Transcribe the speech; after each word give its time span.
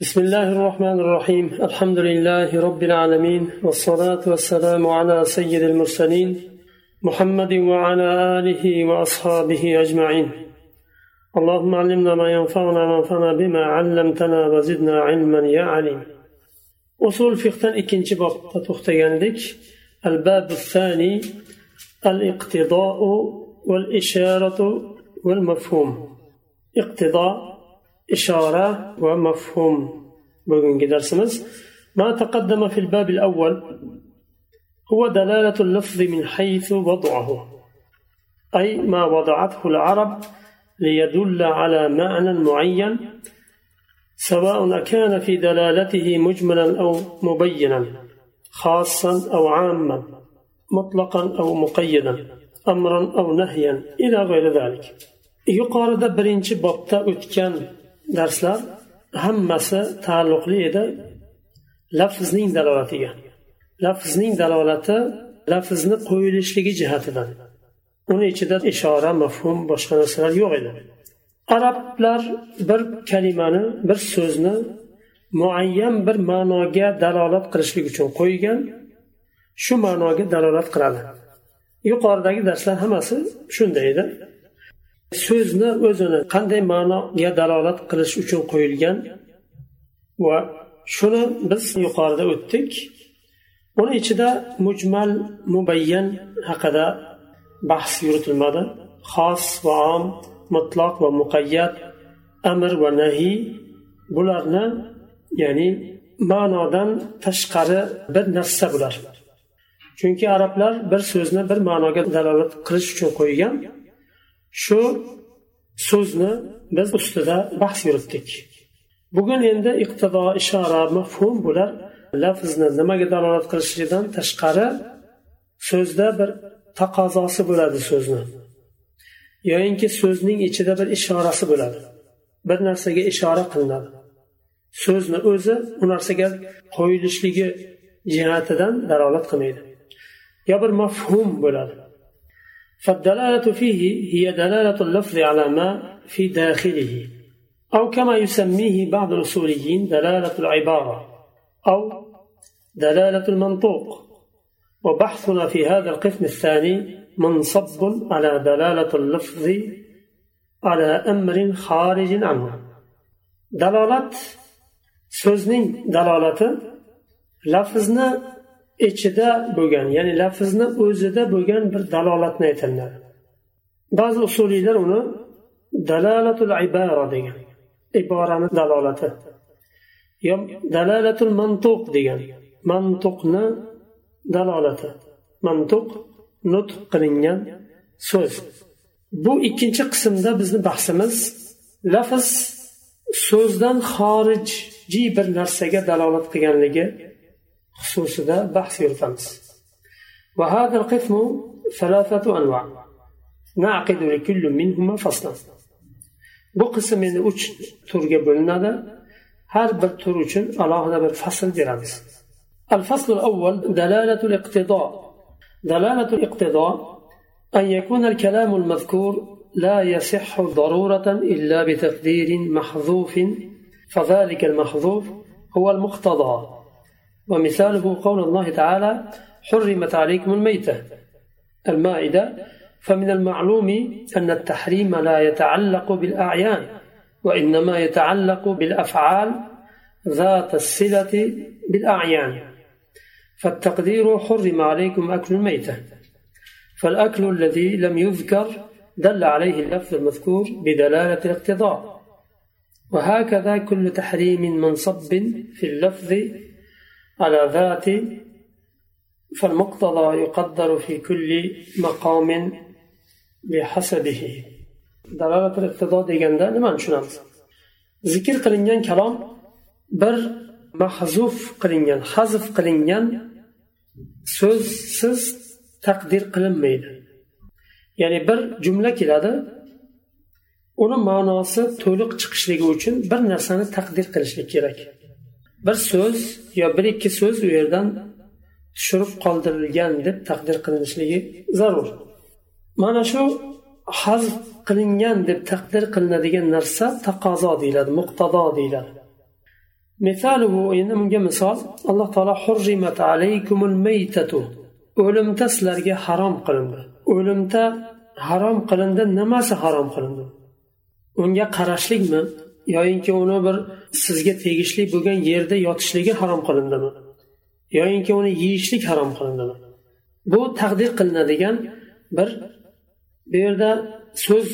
بسم 0.00 0.20
الله 0.20 0.52
الرحمن 0.52 1.00
الرحيم 1.00 1.46
الحمد 1.62 1.98
لله 1.98 2.60
رب 2.60 2.82
العالمين 2.82 3.50
والصلاة 3.62 4.22
والسلام 4.26 4.86
على 4.86 5.24
سيد 5.24 5.62
المرسلين 5.62 6.40
محمد 7.02 7.52
وعلى 7.52 8.38
آله 8.38 8.84
وأصحابه 8.84 9.80
أجمعين 9.80 10.30
اللهم 11.36 11.74
علمنا 11.74 12.14
ما 12.14 12.32
ينفعنا 12.32 12.82
وانفعنا 12.90 13.32
بما 13.32 13.62
علمتنا 13.64 14.46
وزدنا 14.46 15.00
علما 15.00 15.38
يا 15.48 15.62
عليم 15.62 16.02
أصول 17.02 17.36
فقه 17.36 17.78
إكنش 17.78 18.14
باب 18.14 18.32
تختياندك 18.68 19.38
الباب 20.06 20.50
الثاني 20.50 21.20
الاقتضاء 22.06 22.98
والإشارة 23.66 24.58
والمفهوم 25.24 26.16
اقتضاء 26.78 27.49
إشارة 28.12 28.94
ومفهوم. 28.98 30.00
بقول 30.46 30.88
درسمز 30.88 31.46
ما 31.96 32.12
تقدم 32.12 32.68
في 32.68 32.80
الباب 32.80 33.10
الأول 33.10 33.62
هو 34.92 35.06
دلالة 35.06 35.54
اللفظ 35.60 36.02
من 36.02 36.26
حيث 36.26 36.72
وضعه 36.72 37.48
أي 38.56 38.76
ما 38.78 39.04
وضعته 39.04 39.68
العرب 39.68 40.20
ليدل 40.80 41.42
على 41.42 41.88
معنى 41.88 42.32
معين 42.38 42.98
سواء 44.16 44.82
كان 44.82 45.20
في 45.20 45.36
دلالته 45.36 46.18
مجملا 46.18 46.80
أو 46.80 46.96
مبينا 47.22 47.86
خاصا 48.50 49.34
أو 49.34 49.48
عاما 49.48 50.02
مطلقا 50.72 51.38
أو 51.38 51.54
مقيدا 51.54 52.26
أمرا 52.68 53.18
أو 53.18 53.36
نهيا 53.36 53.82
إلى 54.00 54.16
غير 54.16 54.52
ذلك. 54.52 54.94
yuqorida 55.58 56.08
birinchi 56.16 56.54
bobda 56.62 56.98
o'tgan 57.10 57.54
darslar 58.18 58.58
hammasi 59.24 59.80
taalluqli 60.06 60.58
edi. 60.68 60.84
Lafzning 62.00 62.50
dalolatiga. 62.58 63.10
Lafzning 63.84 64.32
dalolati 64.42 64.98
lafzni 65.52 65.96
qo'yilishligi 66.10 66.72
jihatidan. 66.80 67.28
Uni 68.12 68.26
ichida 68.32 68.56
ishora 68.72 69.12
mafhum 69.22 69.58
boshqa 69.70 69.94
narsalar 70.00 70.32
yo'q 70.42 70.52
edi. 70.60 70.70
Arablar 71.56 72.22
bir 72.68 72.80
kalimani 73.10 73.62
bir 73.88 73.98
so'zni 74.14 74.54
muayyan 75.40 75.94
bir 76.06 76.16
ma'noga 76.30 76.88
dalolat 77.04 77.46
qilishlik 77.52 77.84
uchun 77.90 78.08
qo'ygan 78.20 78.58
shu 79.64 79.74
ma'noga 79.86 80.24
dalolat 80.34 80.68
qiladi. 80.74 81.00
Yuqoridagi 81.90 82.42
darslar 82.48 82.76
hammasi 82.82 83.16
shunday 83.56 83.86
edi. 83.92 84.02
So'zni 85.24 85.70
o'zini 85.88 86.20
qanday 86.34 86.62
ma'noga 86.72 87.30
dalolat 87.40 87.78
qilish 87.90 88.14
uchun 88.22 88.42
qo'yilgan? 88.52 88.96
Va 90.24 90.36
shuni 90.96 91.22
biz 91.50 91.64
yuqorida 91.84 92.24
o'tdik. 92.32 92.70
Uni 93.80 93.92
ichida 94.00 94.28
mujmal 94.66 95.10
mubayyan 95.54 96.06
haqida 96.48 96.86
bahs 97.70 97.92
yuritilmadi. 98.06 98.62
Xos 99.12 99.44
va 99.64 99.76
om 99.96 100.04
mutloq 100.54 100.94
va 101.02 101.10
muqayyat 101.20 101.74
amr 102.52 102.72
va 102.82 102.90
nahiy 103.00 103.36
bularni 104.14 104.64
ya'ni 105.42 105.68
ma'nodan 106.30 106.90
tashqari 107.24 107.80
bir 108.14 108.24
narsa 108.36 108.66
bular. 108.72 108.94
Chunki 109.98 110.26
arablar 110.36 110.72
bir 110.90 111.00
so'zni 111.12 111.42
bir 111.50 111.58
ma'noga 111.68 112.02
dalolat 112.16 112.52
qilish 112.66 112.88
uchun 112.94 113.10
qo'ygan. 113.20 113.54
Shu 114.62 114.80
so'zni 115.88 116.32
biz 116.76 116.88
ustida 116.98 117.36
bahs 117.62 117.80
yuritdik. 117.88 118.28
Bugun 119.16 119.42
endi 119.52 119.72
iqtido 119.84 120.24
ishora 120.40 120.82
mafhum 120.98 121.34
bular 121.46 121.70
lafzni 122.22 122.68
nimaga 122.78 123.06
dalolat 123.14 123.46
qilishidan 123.52 124.04
tashqari 124.16 124.68
so'zda 125.68 126.06
bir 126.18 126.30
taqozosi 126.78 127.42
bo'ladi 127.50 127.78
so'zni. 127.90 128.22
Yoyinki 129.52 129.88
so'zning 130.00 130.38
ichida 130.48 130.72
bir 130.80 130.88
ishorasi 130.96 131.44
bo'ladi. 131.50 131.80
Bir 132.48 132.58
narsaga 132.68 133.02
ishora 133.12 133.44
qilinadi. 133.52 133.88
So'zni 134.84 135.18
o'zi 135.32 135.54
u 135.82 135.84
narsaga 135.92 136.28
qo'yilishligi 136.76 137.48
jihatidan 138.14 138.74
dalolat 138.90 139.24
qilmaydi. 139.30 139.60
Yo 140.50 140.56
bir 140.62 140.72
mafhum 140.82 141.28
bo'ladi. 141.44 141.74
فالدلالة 142.84 143.52
فيه 143.52 144.14
هي 144.14 144.32
دلالة 144.32 144.80
اللفظ 144.80 145.18
على 145.18 145.48
ما 145.48 145.98
في 146.06 146.28
داخله 146.28 147.06
أو 147.74 147.90
كما 147.90 148.16
يسميه 148.16 148.90
بعض 148.90 149.12
الأصوليين 149.12 149.88
دلالة 149.88 150.38
العبارة 150.38 151.26
أو 151.68 152.06
دلالة 152.74 153.28
المنطوق. 153.28 154.10
وبحثنا 154.84 155.46
في 155.46 155.66
هذا 155.66 155.90
القسم 155.90 156.24
الثاني 156.24 156.98
منصب 157.18 158.12
على 158.12 158.38
دلالة 158.38 158.94
اللفظ 158.94 159.48
على 160.64 160.84
أمر 160.84 161.52
خارج 161.52 162.12
عنه. 162.12 162.60
دلالة 163.50 164.10
سوزنين 165.08 165.84
دلالة 165.88 166.58
لفظنا 167.46 168.39
ichida 168.88 169.28
bo'lgan 169.56 169.86
ya'ni 169.96 170.12
lafzni 170.22 170.66
o'zida 170.84 171.22
bo'lgan 171.34 171.62
bir 171.72 171.82
dalolatni 171.94 172.44
aytiladi 172.50 172.96
ba'zi 174.00 174.18
usuliylar 174.28 174.76
uni 174.84 175.00
dalalatul 175.90 176.52
ibara 176.66 177.04
degan 177.14 177.36
iborani 178.00 178.48
dalolati 178.58 179.08
yo 180.28 180.34
dalalatul 180.76 181.32
mantuq 181.40 181.82
degan 181.96 182.20
mantuqni 182.70 183.44
dalolati 184.34 184.90
mantuq 185.46 185.86
nutq 186.52 186.78
qilingan 186.92 187.38
so'z. 188.10 188.34
Bu 189.24 189.32
ikkinchi 189.48 189.84
qismda 189.92 190.30
bizni 190.40 190.60
bahsimiz 190.68 191.14
lafz 191.94 192.26
so'zdan 193.28 193.78
xorijiy 193.94 195.08
bir 195.16 195.26
narsaga 195.38 195.80
dalolat 195.90 196.26
qilganligi 196.32 196.84
xususida 197.82 198.36
bahs 198.54 198.74
yuritamiz 198.80 199.24
وهذا 200.38 200.76
القسم 200.76 201.14
ثلاثة 201.80 202.38
أنواع. 202.38 202.64
نعقد 203.56 204.02
لكل 204.02 204.50
منهما 204.50 204.96
فصلا. 204.96 205.32
bu 206.54 206.66
qism 206.74 207.02
endi 207.02 207.20
uch 207.20 207.42
turga 207.88 208.26
bo'linadi 208.26 208.70
har 209.54 209.82
bir 209.82 209.90
tur 210.02 210.16
uchun 210.24 210.44
alohida 210.64 210.98
bir 211.04 211.12
fasl 211.22 211.50
beramiz 211.58 211.92
الفصل 212.76 213.12
الأول 213.12 213.74
دلالة 213.74 214.20
الاقتضاء. 214.28 214.90
دلالة 215.64 216.10
الاقتضاء 216.18 216.74
أن 217.56 217.70
يكون 217.70 218.04
الكلام 218.04 218.54
المذكور 218.54 219.38
لا 219.54 219.82
يصح 219.82 220.40
ضرورة 220.40 221.06
إلا 221.34 221.64
بتقدير 221.64 222.38
محذوف 222.38 223.20
فذلك 223.94 224.44
المحذوف 224.44 225.04
هو 225.56 225.70
المقتضى. 225.70 226.59
ومثاله 227.30 228.00
قول 228.02 228.20
الله 228.24 228.50
تعالى 228.50 229.04
حرمت 229.42 229.94
عليكم 229.94 230.32
الميتة 230.32 230.82
المائدة. 231.68 232.34
فمن 232.80 233.10
المعلوم 233.10 233.68
أن 234.16 234.30
التحريم 234.30 234.96
لا 234.96 235.20
يتعلق 235.20 235.92
بالأعيان 235.92 236.66
وإنما 237.24 237.78
يتعلق 237.78 238.48
بالأفعال 238.48 239.30
ذات 240.08 240.54
الصلة 240.54 241.32
بالأعيان. 241.70 242.40
فالتقدير 243.40 244.18
حرم 244.18 244.60
عليكم 244.60 245.10
أكل 245.10 245.34
الميتة. 245.34 245.76
فالأكل 246.80 247.24
الذي 247.24 247.76
لم 247.76 247.98
يذكر 247.98 248.46
دل 248.96 249.24
عليه 249.24 249.62
اللفظ 249.64 249.94
المذكور 249.94 250.48
بدلالة 250.64 251.20
الاقتضاء. 251.24 252.00
وهكذا 252.90 253.58
كل 253.58 253.90
تحريم 253.90 254.60
منصب 254.60 255.00
في 255.54 255.66
اللفظ 255.66 256.14
على 257.19 257.41
ذات 257.55 257.85
فالمقتضى 259.39 260.17
يقدر 260.23 260.79
في 260.79 260.97
كل 260.97 261.29
مقام 261.79 262.29
بحسبه 263.43 264.21
دلالة 265.19 265.57
الاقتضاء 265.57 266.07
deganda 266.07 266.45
nimani 266.53 266.77
tushunamiz 266.77 267.19
zikr 268.03 268.35
qilingan 268.45 268.81
kalom 268.89 269.13
bir 270.01 270.15
mahzuf 270.81 271.35
qilingan 271.61 272.01
hazf 272.13 272.45
qilingan 272.57 273.05
so'zsiz 274.37 275.21
taqdir 275.85 276.23
qilinmaydi 276.35 276.89
ya'ni 278.01 278.19
bir 278.27 278.39
jumla 278.65 278.91
keladi 278.99 279.31
uni 280.83 280.97
ma'nosi 281.09 281.63
to'liq 281.83 282.11
chiqishligi 282.21 282.65
uchun 282.75 282.95
bir 283.11 283.19
narsani 283.31 283.65
taqdir 283.77 284.05
qilishlik 284.13 284.47
kerak 284.53 284.77
bir 285.66 285.76
so'z 285.90 286.18
yo 286.60 286.66
bir 286.76 286.84
ikki 286.92 287.10
so'z 287.18 287.36
u 287.46 287.48
yerdan 287.56 287.86
tushirib 288.76 289.12
qoldirilgan 289.24 289.92
deb 290.06 290.18
taqdir 290.28 290.56
qilinishligi 290.64 291.18
zarur. 291.58 291.88
Mana 292.82 293.02
shu 293.10 293.22
hazf 294.02 294.34
qilingan 294.68 295.18
deb 295.28 295.40
taqdir 295.50 295.84
qilinadigan 295.94 296.46
narsa 296.54 296.86
taqozo 297.06 297.52
deyiladi 297.62 297.90
muqtado 298.00 298.44
deyiladi. 298.58 298.90
Misaluhu 300.06 300.62
endi 300.80 300.94
bunga 301.00 301.20
misol 301.28 301.58
alloh 301.90 302.08
taolo 302.14 302.34
hurrimat 302.44 302.98
alaykumul 303.12 303.76
maytatu 303.86 304.40
o'limta 305.04 305.46
sizlarga 305.54 305.94
harom 306.06 306.34
qilindi. 306.46 306.80
O'limda 307.14 307.62
harom 308.28 308.58
qilindi 308.70 309.02
nimasi 309.18 309.54
harom 309.62 309.88
qilindi? 309.94 310.24
Unga 311.22 311.46
qarashlikmi? 311.56 312.20
Yoyinki 312.76 313.12
uni 313.22 313.38
bir 313.46 313.56
sizga 314.04 314.34
tegishli 314.44 314.82
bo'lgan 314.92 315.18
yerda 315.30 315.56
yotishligi 315.68 316.12
harom 316.20 316.40
qilindimi? 316.48 316.90
Yoyinki 317.78 318.12
uni 318.20 318.32
yeyishlik 318.42 318.82
harom 318.90 319.10
qilindimi? 319.18 319.56
Bu 320.32 320.40
taqdir 320.60 320.90
qilinadigan 320.98 321.56
bir 322.16 322.28
bu 323.30 323.36
yerda 323.44 323.70
so'z 324.26 324.48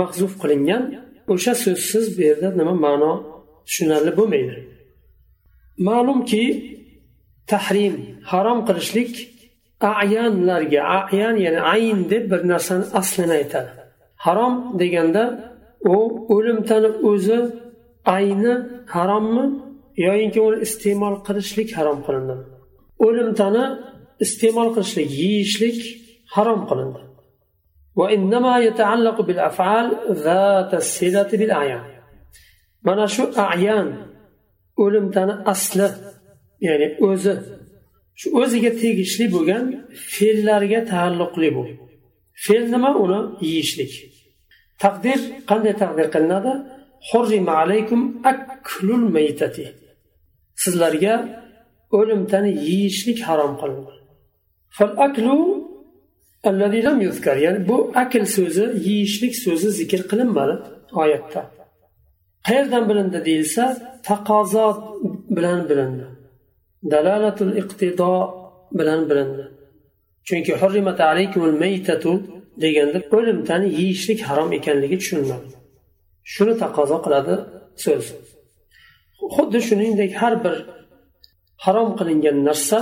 mahzuf 0.00 0.32
qilingan 0.42 0.82
o'sha 1.32 1.52
so'zsiz 1.64 2.04
bu 2.16 2.20
yerda 2.28 2.48
nima 2.60 2.74
ma'no 2.86 3.12
tushunarli 3.66 4.12
bo'lmaydi. 4.18 4.54
Ma'lumki 5.88 6.44
tahrim 7.52 7.94
harom 8.30 8.58
qilishlik 8.68 9.12
ayanlarga 9.80 10.80
ayan 10.94 11.36
ya'ni 11.44 11.60
ayn 11.74 11.98
deb 12.12 12.24
bir 12.30 12.40
narsani 12.52 12.84
aslini 13.00 13.32
aytadi. 13.40 13.70
Harom 14.24 14.54
deganda 14.80 15.22
u 15.92 15.96
o'limtani 16.34 16.90
o'zi 17.10 17.38
ayni 18.16 18.54
harommi 18.94 19.44
yoyinki 20.06 20.40
uni 20.46 20.58
iste'mol 20.66 21.14
qilishlik 21.26 21.68
harom 21.78 21.98
qilindimi 22.06 22.44
o'limtani 23.06 23.64
iste'mol 24.24 24.68
qilishlik 24.74 25.08
yeyishlik 25.22 25.78
harom 26.34 26.60
qilindi. 26.70 27.00
Mana 32.86 33.06
shu 33.14 33.22
ayan 33.52 33.88
o'limtani 34.84 35.34
asli 35.52 35.88
ya'ni 36.66 36.88
o'zi 37.08 37.32
shu 38.20 38.26
o'ziga 38.40 38.70
tegishli 38.82 39.26
bo'lgan 39.34 39.64
fe'llarga 40.14 40.80
taalluqli 40.92 41.48
bu 41.56 41.62
fe'l 42.44 42.64
nima? 42.74 42.90
Uni 43.04 43.20
yeyishlik. 43.48 43.92
Taqdir 44.84 45.18
qanday 45.50 45.74
taqdir 45.82 46.06
qilinadi? 46.14 46.52
Alaykum 47.62 48.00
aklul 48.32 49.04
maytati. 49.16 49.66
Sizlarga 50.62 51.14
o'limtani 51.98 52.50
yeyishlik 52.68 53.18
harom 53.28 53.52
qilindi 53.60 53.92
ya'ni 57.46 57.60
bu 57.68 57.76
akl 58.02 58.24
so'zi 58.36 58.64
yeyishlik 58.88 59.34
so'zi 59.44 59.68
zikr 59.78 60.00
qilinmadi 60.10 60.54
oyatda. 61.02 61.40
Qayerdan 62.46 62.84
bilindi 62.90 63.18
deyilsa 63.28 63.64
taqozo 64.08 64.66
bilan 65.36 65.60
bilindi. 65.68 66.06
Dalalatul 66.92 67.52
iqtido 67.60 68.12
bilan 68.78 69.00
bilindi. 69.10 69.44
Chunki 70.26 70.52
hurrimat 70.60 70.98
alaykumul 71.10 71.56
maytatu 71.62 72.12
deganda 72.63 72.99
o'limtani 73.17 73.67
yeyishlik 73.79 74.19
harom 74.29 74.49
ekanligi 74.57 74.97
tushuniladi 75.01 75.47
shuni 76.33 76.53
taqozo 76.63 76.97
qiladi 77.05 77.35
so'z 77.83 78.05
xuddi 79.35 79.59
shuningdek 79.67 80.11
har 80.21 80.33
bir 80.43 80.55
harom 81.65 81.89
qilingan 81.99 82.37
narsa 82.47 82.79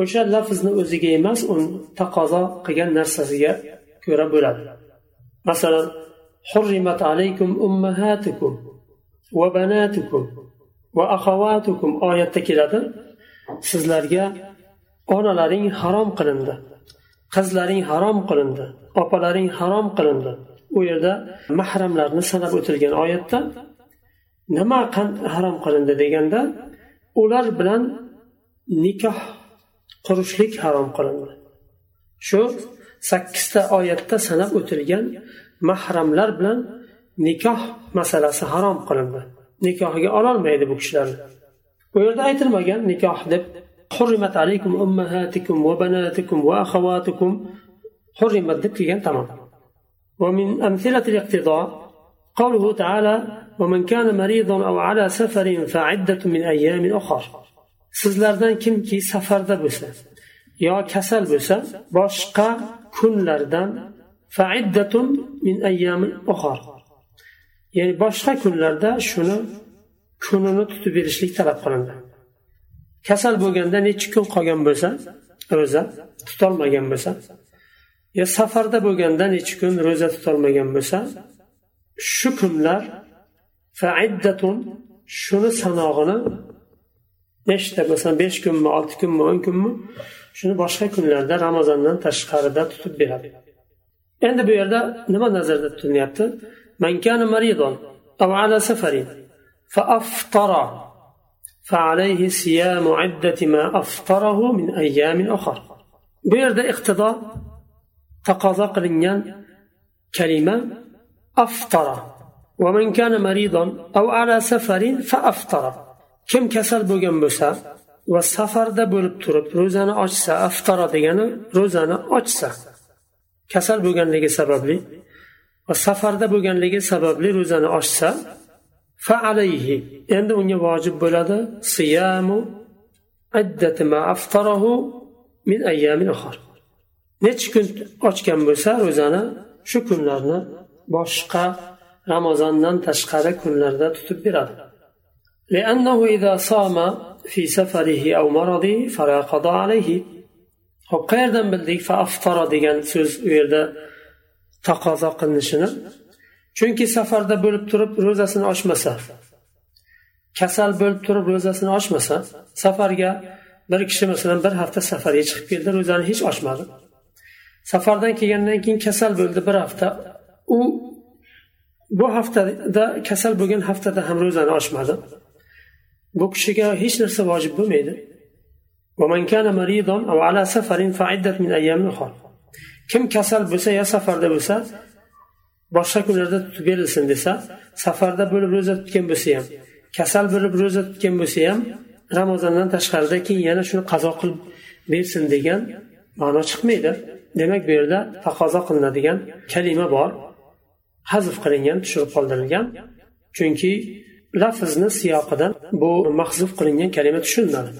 o'sha 0.00 0.20
lafzni 0.34 0.70
o'ziga 0.80 1.10
emas 1.18 1.40
uni 1.52 1.66
taqozo 2.00 2.42
qilgan 2.66 2.90
narsasiga 2.98 3.52
ko'ra 4.04 4.26
bo'ladi 4.34 4.62
masalan 5.50 5.86
حرمت 6.52 7.02
عليكم 7.02 7.60
أمهاتكم 7.60 8.52
وبناتكم 9.32 10.22
وأخواتكم 10.94 12.00
oyatda 12.00 12.40
keladi 12.44 12.78
sizlarga 13.60 14.24
onalaring 15.06 15.70
harom 15.80 16.08
qilindi 16.18 16.54
Qizlaring 17.35 17.81
harom 17.91 18.17
qilindi 18.29 18.65
opalaring 19.01 19.49
harom 19.59 19.87
qilindi. 19.97 20.33
U 20.77 20.79
yerda 20.89 21.13
mahramlarni 21.59 22.23
sanab 22.31 22.51
o'tilgan 22.59 22.93
oyatda 23.03 23.39
nima 24.57 24.79
harom 25.35 25.55
qilindi? 25.65 25.93
deganda 26.01 26.39
ular 27.21 27.45
bilan 27.59 27.81
nikoh 28.83 29.19
qurishlik 30.07 30.53
harom 30.63 30.87
qilindi. 30.97 31.31
Shu 32.27 32.41
sakkizta 33.09 33.61
oyatda 33.77 34.15
sanab 34.27 34.51
o'tilgan 34.59 35.03
mahramlar 35.69 36.29
bilan 36.39 36.57
nikoh 37.27 37.61
masalasi 37.97 38.43
harom 38.53 38.77
qilindi. 38.87 39.21
Nikohiga 39.65 40.09
ololmaydi 40.19 40.65
bu 40.71 40.75
kishilarni 40.81 41.17
bu 41.93 41.99
yerda 42.05 42.21
aytilmagan 42.29 42.79
nikoh 42.91 43.19
deb 43.33 43.43
حرمت 43.92 44.36
عليكم 44.36 44.72
أمهاتكم 44.76 45.66
وبناتكم 45.66 46.44
وأخواتكم 46.44 47.30
حرمت 48.18 48.58
deb 48.64 48.72
kelgan 48.76 49.00
tamom 49.02 49.26
ومن 50.18 50.62
أمثلة 50.62 51.04
الاقتضاء 51.08 51.64
قوله 52.36 52.72
تعالى 52.72 53.14
ومن 53.58 53.84
كان 53.84 54.16
مريضا 54.16 54.66
أو 54.66 54.78
على 54.78 55.08
سفر 55.08 55.66
فعدة 55.66 56.18
من 56.24 56.42
أيام 56.42 56.96
أخر 56.96 57.22
sizlardan 58.02 58.58
kimki 58.58 59.00
safarda 59.12 59.56
bo'lsa 59.62 59.86
yo 60.66 60.76
kasal 60.92 61.24
bo'lsa 61.32 61.56
boshqa 61.98 62.48
kunlardan 62.96 63.70
min 65.46 65.56
ya'ni 67.76 67.92
boshqa 68.02 68.32
kunlarda 68.42 68.90
shuni 69.10 69.36
kunini 70.24 70.64
tutib 70.72 70.92
berishlik 70.96 71.32
talab 71.38 71.58
qilindi 71.64 71.94
kasal 73.07 73.35
bo'lganda 73.43 73.77
necha 73.87 74.07
kun 74.13 74.25
qolgan 74.35 74.61
bo'lsa 74.67 74.87
ro'za 75.57 75.81
tutolmagan 76.27 76.85
bo'lsa 76.91 77.11
yo 78.19 78.25
safarda 78.37 78.77
bo'lganda 78.87 79.25
necha 79.35 79.55
kun 79.61 79.73
ro'za 79.87 80.07
tutolmagan 80.15 80.69
bo'lsa 80.75 80.97
shu 82.15 82.29
kunlar 82.39 82.81
faiddatun 83.81 84.57
shuni 85.21 85.51
sanog'ini 85.61 86.17
nechta 87.49 87.81
masalan 87.91 88.15
besh 88.23 88.37
kunmi 88.45 88.69
olti 88.77 88.95
kunmi 89.01 89.21
o'n 89.29 89.39
kunmi 89.45 89.71
shuni 90.37 90.55
boshqa 90.63 90.85
kunlarda 90.95 91.35
ramazondan 91.45 91.95
tashqarida 92.05 92.63
tutib 92.71 92.93
beradi. 93.01 93.27
Endi 94.27 94.41
bu 94.47 94.51
yerda 94.59 94.79
nima 95.13 95.27
nazarda 95.37 95.69
tutilyapti? 95.75 96.25
فعليه 101.68 102.28
صيام 102.28 102.88
عدة 102.88 103.46
ما 103.46 103.78
أفطره 103.80 104.52
من 104.52 104.74
أيام 104.74 105.32
أخر 105.32 105.58
bu 106.24 106.36
yerda 106.36 106.62
iqtido 106.72 107.10
taqozo 108.26 108.66
qilingan 108.74 109.18
kalima 110.16 110.56
aftara 111.44 111.96
ومن 112.58 112.92
كان 112.92 113.22
مريضا 113.22 113.64
أو 113.96 114.10
على 114.10 114.40
سفر 114.40 115.02
فأفطر 115.02 115.64
kim 116.30 116.44
kasal 116.54 116.82
bo'lgan 116.90 117.16
bo'lsa 117.24 117.48
va 118.12 118.22
safarda 118.36 118.84
bo'lib 118.94 119.14
turib 119.22 119.46
ro'zani 119.58 119.94
ochsa 120.04 120.32
aftara 120.48 120.86
degani 120.94 121.26
ro'zani 121.58 121.96
ochsa 122.18 122.48
kasal 123.52 123.78
bo'lganligi 123.86 124.30
sababli 124.38 124.76
va 125.68 125.74
safarda 125.86 126.26
bo'lganligi 126.34 126.80
sababli 126.90 127.28
ro'zani 127.38 127.68
ochsa 127.78 128.08
fa 129.06 129.16
alayhi 129.30 129.76
endi 130.16 130.32
unga 130.40 130.58
vojib 130.66 130.94
bo'ladi 131.02 131.38
siyamu 131.74 132.38
ma 133.92 134.00
aftarahu 134.14 134.72
min 135.50 135.60
ayyamin 135.72 136.08
ukhar 136.14 136.36
necha 137.24 137.48
kun 137.54 137.66
ochgan 138.08 138.40
bo'lsa 138.48 138.70
ro'zani 138.84 139.22
shu 139.70 139.78
kunlarni 139.88 140.38
boshqa 140.94 141.44
ramazondan 142.12 142.76
tashqari 142.86 143.32
kunlarda 143.42 143.86
tutib 143.96 144.20
beradi 144.26 144.54
لأنه 145.56 145.98
إذا 146.16 146.32
صام 146.50 146.76
في 147.32 147.42
سفره 147.58 148.02
أو 148.20 148.26
مرضه 148.38 148.88
فلا 148.96 149.20
قضاء 149.20 149.56
عليه 149.64 149.90
hop 150.90 151.04
qayerdan 151.10 151.46
bildik 151.52 151.80
faaftara 151.88 152.44
degan 152.54 152.78
so'z 152.92 153.10
u 153.26 153.28
yerda 153.36 153.62
taqozo 154.66 155.10
qilinishini 155.20 155.68
chunki 156.57 156.85
safarda 156.97 157.35
bo'lib 157.45 157.63
turib 157.71 157.91
ro'zasini 158.05 158.45
ochmasa 158.53 158.91
kasal 160.39 160.71
bo'lib 160.81 160.99
turib 161.07 161.25
ro'zasini 161.33 161.71
ochmasa 161.79 162.15
safarga 162.63 163.11
bir 163.71 163.87
kishi 163.87 164.07
masalan 164.07 164.43
bir 164.43 164.51
hafta 164.61 164.81
safarga 164.81 165.23
chiqib 165.29 165.45
keldi 165.49 165.69
ro'zani 165.77 166.03
hech 166.09 166.21
ochmadi. 166.29 166.63
Safardan 167.71 168.13
kelgandan 168.19 168.59
keyin 168.63 168.79
kasal 168.85 169.11
bo'ldi 169.19 169.39
bir 169.47 169.55
hafta. 169.63 169.87
U 170.47 170.59
bu 171.99 172.07
haftada 172.15 173.03
kasal 173.09 173.33
bo'lgan 173.39 173.61
haftada 173.69 174.09
ham 174.09 174.17
ro'zani 174.25 174.51
ochmadi. 174.59 174.93
Bu 176.19 176.25
kishiga 176.33 176.67
hech 176.83 176.95
narsa 177.01 177.21
vojib 177.31 177.53
bo'lmaydi. 177.59 177.93
Kim 182.91 183.03
kasal 183.15 183.43
bo'lsa 183.51 183.69
yo 183.79 183.85
safarda 183.93 184.27
bo'lsa 184.33 184.55
boshqa 185.76 186.00
kunlarda 186.06 186.38
tutib 186.46 186.64
berilsin 186.68 187.04
desa 187.12 187.32
safarda 187.84 188.24
bo'lib 188.32 188.50
ro'za 188.56 188.74
tutgan 188.80 189.04
bo'lsa 189.10 189.28
ham 189.36 189.46
kasal 189.96 190.26
bo'lib 190.34 190.54
ro'za 190.62 190.82
tutgan 190.88 191.14
bo'lsa 191.20 191.40
ham 191.48 191.60
ramazondan 192.18 192.68
tashqarida 192.74 193.18
keyin 193.26 193.44
yana 193.50 193.62
shuni 193.68 193.82
qazo 193.92 194.10
qilib 194.20 194.38
bersin 194.92 195.24
degan 195.34 195.60
ma'no 196.20 196.42
chiqmaydi 196.50 196.92
demak 197.40 197.62
bu 197.68 197.72
yerda 197.78 197.98
taqozo 198.24 198.60
qilinadigan 198.68 199.18
kalima 199.52 199.86
bor 199.96 200.10
hazf 201.12 201.36
qilingan 201.44 201.78
tushirib 201.84 202.10
qoldirilgan 202.16 202.66
chunki 203.36 203.72
lafzni 204.42 204.88
siyoqidan 205.00 205.52
bu 205.80 205.90
mahzuf 206.20 206.50
qilingan 206.58 206.90
kalima 206.96 207.20
tushuniladi 207.26 207.72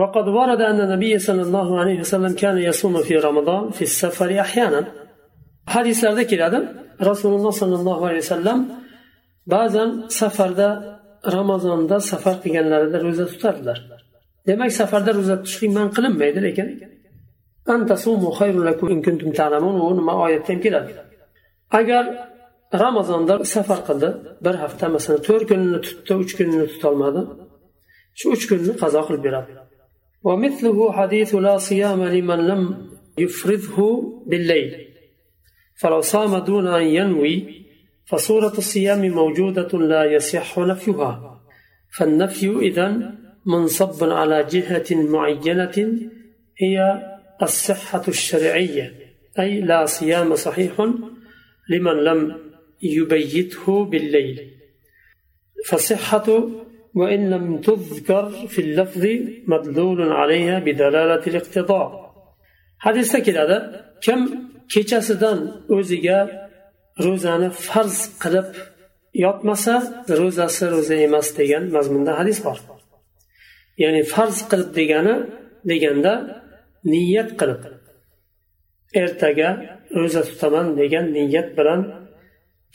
وقد 0.00 0.26
ورد 0.38 0.60
أن 0.70 0.80
النبي 0.86 1.18
صلى 1.28 1.42
الله 1.46 1.68
عليه 1.80 2.00
وسلم 2.00 2.34
كان 2.42 2.56
يصوم 2.58 2.94
في 3.02 3.14
رمضان 3.16 3.70
في 3.76 3.82
السفر 3.82 4.40
أحيانا 4.40 4.80
hadislarda 5.74 6.24
keladi 6.32 6.58
rasululloh 7.10 7.52
sollallohu 7.62 8.02
alayhi 8.08 8.24
vasallam 8.26 8.58
ba'zan 9.54 9.90
safarda 10.20 10.68
ramazonda 11.36 11.96
safar 12.10 12.36
qilganlarida 12.44 12.98
ro'za 13.06 13.24
tutardilar 13.32 13.78
demak 14.48 14.70
safarda 14.80 15.10
ro'za 15.18 15.34
tutishlik 15.40 15.70
man 15.78 15.86
qilinmaydi 15.96 16.40
lekin 16.46 16.68
u 19.88 19.90
nima 19.98 20.14
oyatda 20.24 20.48
ham 20.52 20.60
keladi 20.64 20.92
agar 21.78 22.04
ramazonda 22.84 23.34
safar 23.54 23.80
qildi 23.88 24.08
bir 24.44 24.54
hafta 24.62 24.86
masalan 24.96 25.20
to'rt 25.28 25.44
kunini 25.50 25.78
tutdi 25.86 26.12
uch 26.22 26.32
kunini 26.38 26.66
tutolmadi 26.72 27.22
shu 28.18 28.26
uch 28.34 28.44
kunni 28.50 28.72
qazo 28.82 29.00
qilib 29.08 29.24
beradi 29.28 29.52
ومثله 30.28 30.78
حديث 30.98 31.30
لا 31.46 31.54
صيام 31.68 32.00
لمن 32.14 32.40
لم 32.50 32.62
يفرضه 33.18 33.78
بالليل 34.30 34.85
فلو 35.79 36.01
صام 36.01 36.37
دون 36.37 36.67
أن 36.67 36.83
ينوي 36.83 37.65
فصورة 38.05 38.53
الصيام 38.57 39.09
موجودة 39.09 39.79
لا 39.79 40.05
يصح 40.05 40.59
نفيها. 40.59 41.41
فالنفي 41.97 42.59
إذا 42.59 43.13
منصب 43.45 44.09
على 44.09 44.43
جهة 44.43 44.85
معينة 44.91 45.99
هي 46.57 47.03
الصحة 47.41 48.03
الشرعية 48.07 48.93
أي 49.39 49.61
لا 49.61 49.85
صيام 49.85 50.35
صحيح 50.35 50.81
لمن 51.69 52.03
لم 52.03 52.37
يبيته 52.81 53.85
بالليل. 53.85 54.51
فصحة 55.69 56.49
وإن 56.93 57.29
لم 57.29 57.61
تذكر 57.61 58.29
في 58.29 58.61
اللفظ 58.61 59.07
مدلول 59.47 60.11
عليها 60.11 60.59
بدلالة 60.59 61.27
الاقتضاء. 61.27 62.13
حديث 62.79 63.15
كده 63.15 63.85
كم 64.03 64.47
kechasidan 64.73 65.39
o'ziga 65.77 66.19
ro'zani 67.05 67.49
farz 67.67 67.97
qilib 68.23 68.49
yotmasa 69.25 69.75
ro'zasi 70.19 70.63
ro'za 70.73 70.95
emas 71.07 71.27
degan 71.39 71.63
mazmunda 71.75 72.11
hadis 72.19 72.39
bor. 72.45 72.57
Ya'ni 73.83 74.01
farz 74.13 74.37
qilib 74.51 74.69
degani 74.79 75.15
deganda 75.69 76.13
niyat 76.91 77.29
qilib 77.39 77.61
ertaga 79.01 79.49
ro'za 79.99 80.21
tutaman 80.29 80.67
degan 80.81 81.05
niyat 81.17 81.49
bilan 81.57 81.81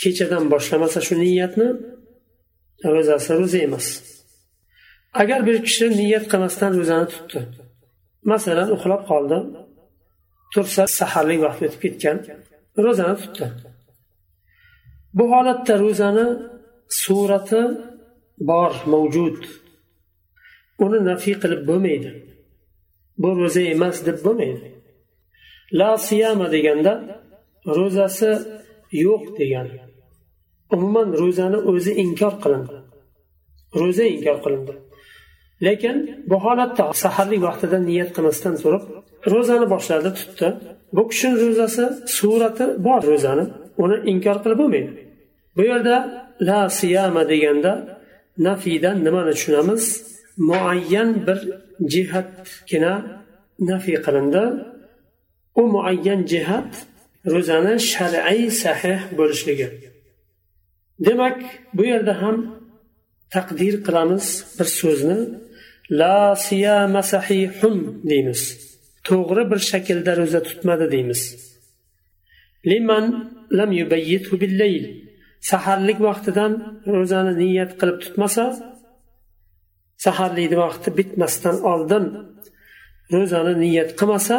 kechadan 0.03 0.45
boshlamasa 0.53 1.01
shu 1.07 1.15
niyatni 1.25 1.69
ro'zasi 2.95 3.31
ro'za 3.41 3.59
emas. 3.69 3.87
Agar 5.23 5.41
bir 5.49 5.57
kishi 5.67 5.87
niyat 6.01 6.25
qilmasdan 6.33 6.73
ro'zani 6.81 7.07
tutdi 7.15 7.41
masalan 8.31 8.69
uxlab 8.77 9.03
qoldi 9.11 9.39
tursa 10.53 10.85
saharlik 10.99 11.41
vaqti 11.47 11.63
o'tib 11.69 11.81
ketgan 11.85 12.19
ro'zani 12.85 13.17
tutdi. 13.23 13.47
Bu 15.17 15.25
holatda 15.33 15.75
ro'zani 15.85 16.27
surati 17.03 17.63
bor 18.51 18.73
mavjud. 18.93 19.39
Uni 20.85 20.99
nafiy 21.11 21.37
qilib 21.43 21.63
bo'lmaydi. 21.71 22.11
Bu 23.23 23.29
ro'za 23.41 23.63
emas 23.75 23.97
deb 24.07 24.19
bo'lmaydi. 24.27 24.67
La 25.79 25.91
siyama 26.07 26.47
deganda 26.55 26.93
ro'zasi 27.79 28.31
yo'q 29.05 29.25
degani 29.41 29.77
umuman 30.75 31.09
ro'zani 31.21 31.59
o'zi 31.71 31.93
inkor 32.05 32.35
qilindi. 32.43 32.77
Ro'za 33.81 34.05
inkor 34.15 34.39
qilindi. 34.45 34.75
Lekin 35.67 35.97
bu 36.31 36.37
holatda 36.45 36.85
saharlik 37.03 37.41
vaqtida 37.49 37.79
niyat 37.89 38.11
qilmasdan 38.17 38.55
turib 38.63 38.85
ro'zani 39.33 39.71
boshladi 39.71 40.11
tutdi. 40.15 40.49
Bu 40.93 41.09
kishini 41.09 41.37
ro'zasi 41.47 41.85
surati 42.17 42.67
bor 42.87 43.03
ro'zani. 43.11 43.45
Uni 43.83 43.97
inkor 44.11 44.37
qilib 44.43 44.59
bo'lmaydi. 44.63 44.91
Bu 45.57 45.63
yerda 45.71 45.97
la 46.49 46.61
siyama 46.79 47.23
deganda 47.29 47.73
nafiydan 48.47 48.97
nimani 49.05 49.33
tushunamiz? 49.37 49.85
Muayyan 50.49 51.11
bir 51.27 51.39
jihatgina 51.93 52.95
nafiy 53.71 53.99
qilindi. 54.07 54.43
U 55.61 55.63
muayyan 55.75 56.21
jihat 56.33 56.71
ro'zani 57.33 57.75
shar'iy 57.93 58.51
sahih 58.63 59.01
bo'lishligi. 59.19 59.69
Demak 61.07 61.39
bu 61.77 61.83
yerda 61.93 62.15
ham 62.23 62.37
taqdir 63.35 63.75
qilamiz 63.87 64.27
bir 64.59 64.69
so'zni. 64.81 65.19
La 66.01 66.37
siyama 66.37 67.03
sahihun 67.13 67.77
deymiz. 68.11 68.43
To'g'ri 69.09 69.43
bir 69.51 69.61
shaklda 69.71 70.13
ro'za 70.21 70.41
tutmadi 70.49 70.87
deymiz. 70.95 71.21
Liman 72.71 73.05
lam 73.59 73.71
yubayyithu 73.81 74.35
billayl. 74.43 74.85
Saharlik 75.51 75.99
vaqtidan 76.09 76.53
ro'zani 76.95 77.33
niyat 77.43 77.73
qilib 77.81 77.99
tutmasa 78.05 78.45
saharlikni 80.05 80.57
vaqti 80.65 80.89
bitmasdan 80.99 81.57
oldin 81.73 82.05
ro'zani 83.15 83.55
niyat 83.65 83.91
qilmasa 84.01 84.37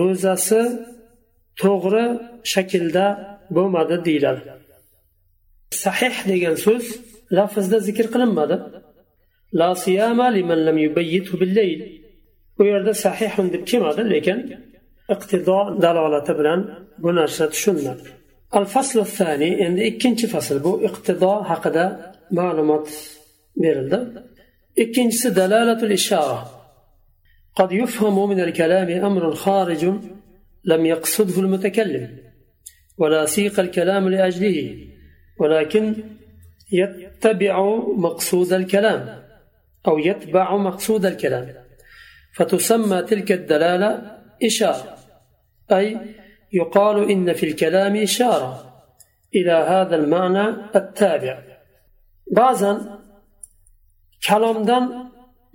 ro'zasi 0.00 0.60
to'g'ri 1.62 2.06
shaklda 2.52 3.06
bo'lmadi 3.56 3.96
deyiladi. 4.06 4.42
Sahih 5.84 6.16
degan 6.30 6.56
so'z 6.66 6.84
lafzda 7.36 7.78
zikr 7.88 8.06
qilinmadi. 8.14 8.56
La 9.60 9.70
siyama 9.84 10.26
liman 10.36 10.60
lam 10.66 10.78
yubayyithu 10.86 11.34
billayl. 11.42 11.80
bu 12.57 12.63
yerda 12.71 12.93
sahihun 13.05 13.47
deb 13.53 13.63
kelmadi 13.69 14.03
lekin 14.13 14.39
iqtido 15.13 15.59
dalolati 15.83 16.33
bilan 16.39 16.59
bu 17.03 17.09
narsa 17.19 17.43
tushuniladi 17.53 18.07
al 18.57 18.65
fasl 18.73 18.97
thani 19.17 19.49
endi 19.65 19.81
ikkinchi 19.91 20.25
fasl 20.33 20.57
bu 20.65 20.71
iqtido 20.87 21.31
haqida 21.49 21.85
ma'lumot 22.39 22.87
berildi 23.63 23.99
ikkinchisi 24.83 25.29
dalalatul 25.39 25.95
ishora 25.99 26.39
قد 27.59 27.71
يفهم 27.81 28.29
من 28.31 28.39
الكلام 28.47 28.89
أمر 29.09 29.23
خارج 29.45 29.83
لم 30.71 30.81
يقصده 30.93 31.37
المتكلم 31.45 32.05
ولا 32.97 33.25
سيق 33.25 33.55
الكلام 33.59 34.09
لأجله 34.09 34.57
ولكن 35.39 35.83
يتبع 36.71 37.55
مقصود 37.97 38.53
الكلام 38.53 39.01
أو 39.87 39.97
يتبع 39.99 40.57
مقصود 40.57 41.05
الكلام 41.05 41.47
فتسمى 42.35 43.01
تلك 43.01 43.31
الدلالة 43.31 43.91
إشارة 44.43 44.97
أي 45.71 45.97
يقال 46.53 47.11
إن 47.11 47.33
في 47.33 47.45
الكلام 47.49 47.95
إشارة 47.95 48.51
إلى 49.35 49.51
هذا 49.51 49.95
المعنى 49.95 50.45
التابع 50.75 51.35
بعضا 52.31 53.01
kalomdan 54.27 55.11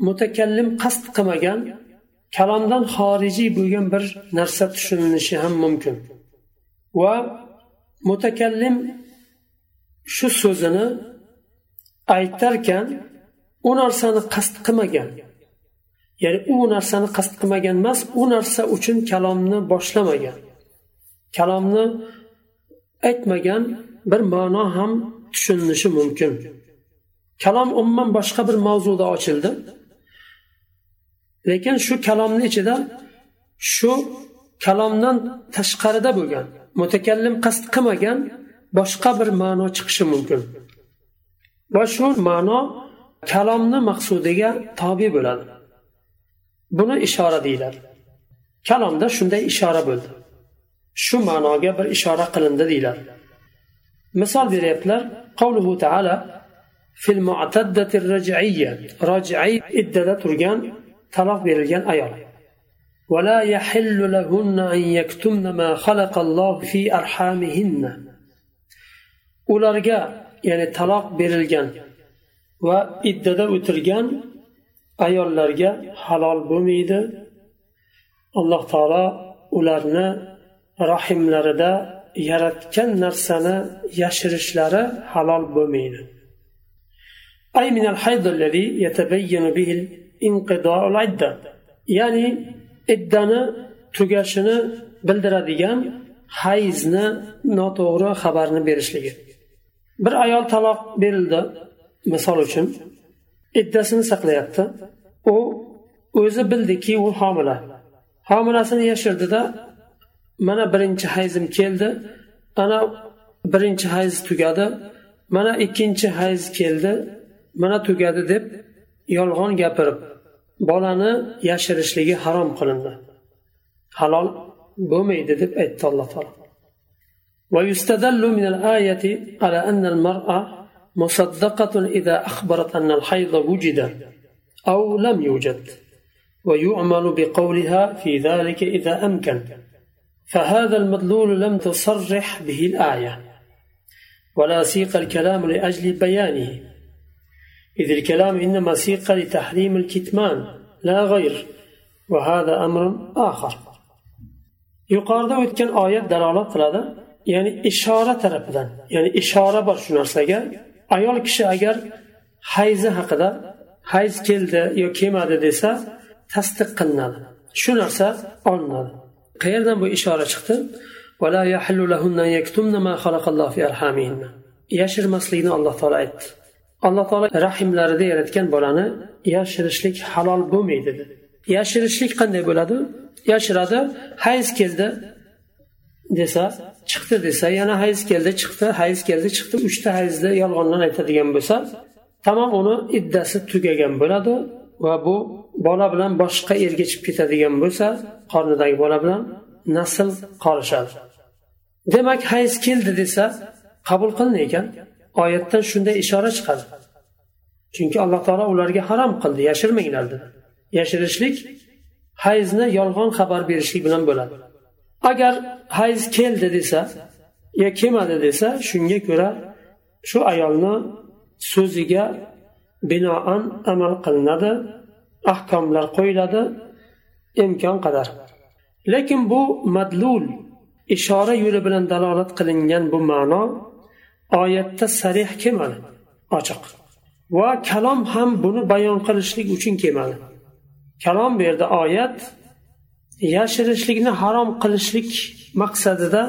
mutakallim 0.07 0.69
qasd 0.83 1.05
qilmagan 1.17 1.61
kalomdan 2.37 2.83
xorijiy 2.97 3.51
bo'lgan 3.59 3.87
bir 3.93 4.05
narsa 4.39 4.65
tushunilishi 4.75 5.37
ham 5.43 5.55
mumkin 5.65 5.97
va 7.01 7.15
mutakallim 8.09 8.77
shu 10.15 10.29
so'zini 10.43 10.87
aytarkan 12.17 12.87
u 13.69 13.71
narsani 13.81 14.21
qasd 14.35 14.55
qilmagan 14.67 15.09
ya'ni 16.24 16.40
u 16.54 16.56
narsani 16.74 17.08
qasd 17.18 17.34
qilmagan 17.40 17.76
emas 17.82 18.00
u 18.22 18.24
narsa 18.34 18.62
uchun 18.76 18.98
kalomni 19.12 19.58
boshlamagan. 19.72 20.38
Kalomni 21.38 21.86
aytmagan 23.08 23.64
bir 24.12 24.22
ma'no 24.34 24.64
ham 24.76 24.92
tushunilishi 25.34 25.90
mumkin. 25.98 26.32
Kalom 27.44 27.70
umuman 27.80 28.10
boshqa 28.18 28.42
bir 28.50 28.58
mavzuda 28.68 29.06
ochildi. 29.16 29.50
Lekin 31.50 31.76
shu 31.86 31.94
kalomni 32.08 32.44
ichida 32.50 32.76
shu 33.74 33.92
kalomdan 34.66 35.18
tashqarida 35.56 36.12
bo'lgan 36.18 36.46
mutakallim 36.80 37.36
qasd 37.46 37.64
qilmagan 37.74 38.18
boshqa 38.78 39.12
bir 39.20 39.30
ma'no 39.42 39.66
chiqishi 39.76 40.04
mumkin. 40.14 40.42
Va 41.76 41.84
shu 41.96 42.08
ma'no 42.30 42.60
kalomni 43.32 43.80
maqsudiga 43.90 44.50
tobe 44.80 45.08
bo'ladi. 45.16 45.46
buni 46.79 46.97
ishora 47.07 47.39
deyiladi 47.47 47.79
kalomda 48.69 49.07
shunday 49.17 49.43
ishora 49.53 49.83
bo'ldi 49.89 50.09
shu 51.05 51.17
ma'noga 51.29 51.71
bir 51.79 51.87
ishora 51.97 52.27
qilindi 52.35 52.65
deyiladi 52.71 53.03
misol 54.21 54.47
beryaptilar 54.55 55.03
qavluhu 55.41 55.73
taala 55.85 56.15
fil 57.03 57.21
mu'taddati 57.29 57.97
raj'iyya 58.15 58.71
raj'iy 59.11 59.55
iddada 59.81 60.15
turgan 60.23 60.59
taloq 61.17 61.41
berilgan 61.47 61.85
ayol 61.95 62.15
ولا 63.15 63.41
يحل 63.55 63.99
لهن 64.17 64.59
أن 64.75 64.83
يكتمن 64.99 65.47
ما 65.61 65.71
خلق 65.87 66.15
الله 66.19 66.55
في 66.71 66.81
أرحامهن 67.01 67.83
ularga 69.55 69.99
ya'ni 70.49 70.67
taloq 70.79 71.07
berilgan 71.19 71.69
va 72.67 72.79
iddada 73.11 73.45
o'tirgan 73.55 74.07
ayollarga 75.07 75.71
halol 76.05 76.41
bo'lmaydi 76.51 76.99
alloh 78.41 78.63
taolo 78.73 79.05
ularni 79.59 80.09
rahimlarida 80.93 81.73
yaratgan 82.31 82.91
narsani 83.05 83.57
yashirishlari 84.03 84.83
halol 85.13 85.45
bo'lmaydi 85.57 86.01
أي 87.61 87.69
من 87.79 87.87
الحيض 87.93 88.25
الذي 88.37 88.67
يتبين 88.87 89.45
به 89.57 89.71
انقضاء 90.29 90.83
العدة 90.91 91.31
ya'ni 91.99 92.27
iddani 92.95 93.41
tugashini 93.97 94.57
bildiradigan 95.09 95.79
hayzni 96.41 97.07
noto'g'ri 97.59 98.11
xabarni 98.23 98.61
berishligi 98.69 99.13
bir 100.05 100.15
ayol 100.25 100.45
taloq 100.53 100.79
berildi 101.03 101.41
misol 102.13 102.39
uchun 102.47 102.67
iddasini 103.61 104.05
saqlayapti 104.11 104.63
u 105.35 105.37
o'zi 106.21 106.43
bildiki 106.51 106.95
u 107.07 107.09
homila 107.21 107.57
homilasini 108.31 108.85
yashirdida 108.93 109.41
mana 110.49 110.65
birinchi 110.73 111.07
hayzim 111.15 111.47
keldi 111.59 111.89
ana 112.63 112.79
birinchi 113.53 113.87
hayz 113.95 114.15
tugadi 114.29 114.67
mana 115.37 115.53
ikkinchi 115.65 116.09
hayz 116.19 116.43
keldi 116.59 116.93
mana 117.63 117.79
tugadi 117.87 118.23
deb 118.33 118.45
yolg'on 119.19 119.53
gapirib 119.63 119.99
bolani 120.69 121.13
yashirishligi 121.51 122.17
harom 122.25 122.51
qilindi 122.59 122.93
halol 124.01 124.29
bo'lmaydi 124.91 125.35
deb 125.43 125.51
aytdi 125.63 125.85
alloh 125.91 126.09
taolo 126.15 126.33
ويستدل 127.55 128.23
من 128.39 128.47
الآية 128.47 129.05
على 129.43 129.59
أن 129.71 129.87
المرأة 129.87 130.60
مصدقة 130.96 131.86
إذا 131.86 132.26
أخبرت 132.26 132.76
أن 132.76 132.92
الحيض 132.92 133.34
وجد 133.34 134.10
أو 134.68 134.98
لم 134.98 135.22
يوجد 135.22 135.70
ويعمل 136.46 137.14
بقولها 137.18 137.94
في 137.94 138.18
ذلك 138.18 138.64
إذا 138.64 139.06
أمكن. 139.06 139.42
فهذا 140.32 140.78
المدلول 140.78 141.42
لم 141.42 141.58
تصرح 141.58 142.42
به 142.42 142.66
الآية 142.66 143.22
ولا 144.36 144.64
سيق 144.64 144.96
الكلام 144.96 145.52
لأجل 145.52 145.94
بيانه. 145.94 146.60
إذ 147.80 147.92
الكلام 147.92 148.40
إنما 148.40 148.74
سيق 148.74 149.12
لتحريم 149.12 149.78
الكتمان 149.78 150.46
لا 150.84 151.04
غير 151.04 151.46
وهذا 152.10 152.66
أمر 152.66 153.12
آخر. 153.18 153.72
yuqorida 154.96 155.36
o'tgan 155.44 155.70
oyat 155.84 156.06
dalolat 156.14 156.48
qiladi 156.54 156.82
ya'ni 157.34 157.52
ishora 157.72 158.14
tarafidan 158.24 158.68
ya'ni 158.96 159.10
ishora 159.22 159.62
bor 159.68 159.78
shu 159.84 159.92
narsaga 160.00 160.40
ayol 160.96 161.18
kishi 161.28 161.44
agar 161.54 161.76
hayzi 162.56 162.90
haqida 162.98 163.30
hayz 163.94 164.16
keldi 164.28 164.62
yo 164.82 164.88
kelmadi 165.00 165.36
desa 165.46 165.70
tasdiq 166.34 166.70
qilinadi. 166.80 167.20
Shu 167.62 167.72
narsa 167.82 168.08
olinadi. 168.52 168.92
Qayerdan 169.44 169.78
bu 169.82 169.88
ishora 169.98 170.26
chiqdi? 170.34 170.56
Yashirmaslikni 174.82 175.52
alloh 175.58 175.76
taolo 175.80 175.96
aytdi. 176.04 176.26
Alloh 176.88 177.06
taolo 177.10 177.28
rahimlarida 177.48 178.06
yaratgan 178.12 178.46
bolani 178.56 178.86
yashirishlik 179.36 179.96
halol 180.14 180.42
bo'lmaydi 180.54 180.92
dedi. 181.00 181.04
Yashirishlik 181.58 182.12
qanday 182.22 182.44
bo'ladi? 182.50 182.76
Yashiradi 183.34 183.78
hayz 184.26 184.48
keldi 184.60 184.88
desa 186.20 186.44
chiqdi 186.92 187.16
desa 187.28 187.48
yana 187.60 187.76
hayz 187.84 188.00
keldi 188.12 188.32
chiqdi 188.42 188.66
hayz 188.82 189.00
keldi 189.10 189.30
chiqdi. 189.38 189.56
Uchta 189.68 189.90
hayzda 190.00 190.30
yolg'ondan 190.44 190.82
aytadigan 190.88 191.30
bo'lsa 191.36 191.56
tamom 192.28 192.52
uni 192.60 192.76
iddasi 192.98 193.38
tugagan 193.52 193.94
bo'ladi 194.02 194.34
va 194.86 194.96
bu 195.06 195.16
bola 195.68 195.88
bilan 195.94 196.12
boshqa 196.24 196.54
erga 196.66 196.86
chiqib 196.90 197.04
ketadigan 197.08 197.56
bo'lsa 197.64 197.86
qornidagi 198.34 198.76
bola 198.84 198.98
bilan 199.04 199.22
nasl 199.78 200.10
qolishadi 200.44 200.92
demak 201.94 202.22
hayz 202.34 202.54
keldi 202.66 202.92
desa 203.02 203.26
qabul 203.90 204.12
qilin 204.18 204.38
ekan. 204.46 204.66
Oyatdan 205.24 205.64
shunday 205.72 205.96
ishora 206.04 206.32
chiqadi. 206.38 206.64
Chunki 207.76 207.98
alloh 208.04 208.22
taolo 208.28 208.46
ularga 208.54 208.82
harom 208.90 209.12
qildi 209.24 209.42
yashirmanglar 209.50 210.06
dedi 210.12 210.26
yashirishlik 210.80 211.36
hayzni 212.26 212.66
yolg'on 212.80 213.10
xabar 213.18 213.42
berishlik 213.50 213.82
bilan 213.88 214.04
bo'ladi. 214.10 214.36
Agar 215.10 215.34
hayz 215.80 216.02
keldi 216.18 216.48
desa 216.58 216.82
yo 217.62 217.70
kelmadi 217.80 218.16
desa 218.26 218.48
shunga 218.70 219.00
ko'ra 219.08 219.30
shu 220.10 220.20
ayolni 220.32 220.76
so'ziga 221.52 222.04
binoan 222.90 223.42
amal 223.72 223.94
qilinadi 224.06 224.52
ahkomlar 225.34 225.86
qo'yiladi 225.98 226.42
imkon 227.44 227.78
qadar. 227.86 228.08
Lekin 228.94 229.22
bu 229.32 229.42
madlul 229.76 230.24
ishora 230.96 231.34
yo'li 231.44 231.60
bilan 231.66 231.84
dalolat 231.94 232.30
qilingan 232.40 232.84
bu 232.92 233.00
ma'no 233.12 233.44
oyatda 234.42 234.86
sarih 235.00 235.30
kelmadi 235.44 235.78
ochiq. 236.38 236.62
Va 237.38 237.50
kalom 237.70 238.00
ham 238.14 238.30
buni 238.44 238.62
bayon 238.72 239.00
qilishlik 239.08 239.48
uchun 239.56 239.76
kelmadi 239.84 240.16
kalom 241.04 241.40
bu 241.40 241.42
yerda 241.48 241.66
oyat 241.84 242.18
yashirishlikni 243.37 244.13
harom 244.23 244.49
qilishlik 244.63 245.11
maqsadida 245.63 246.23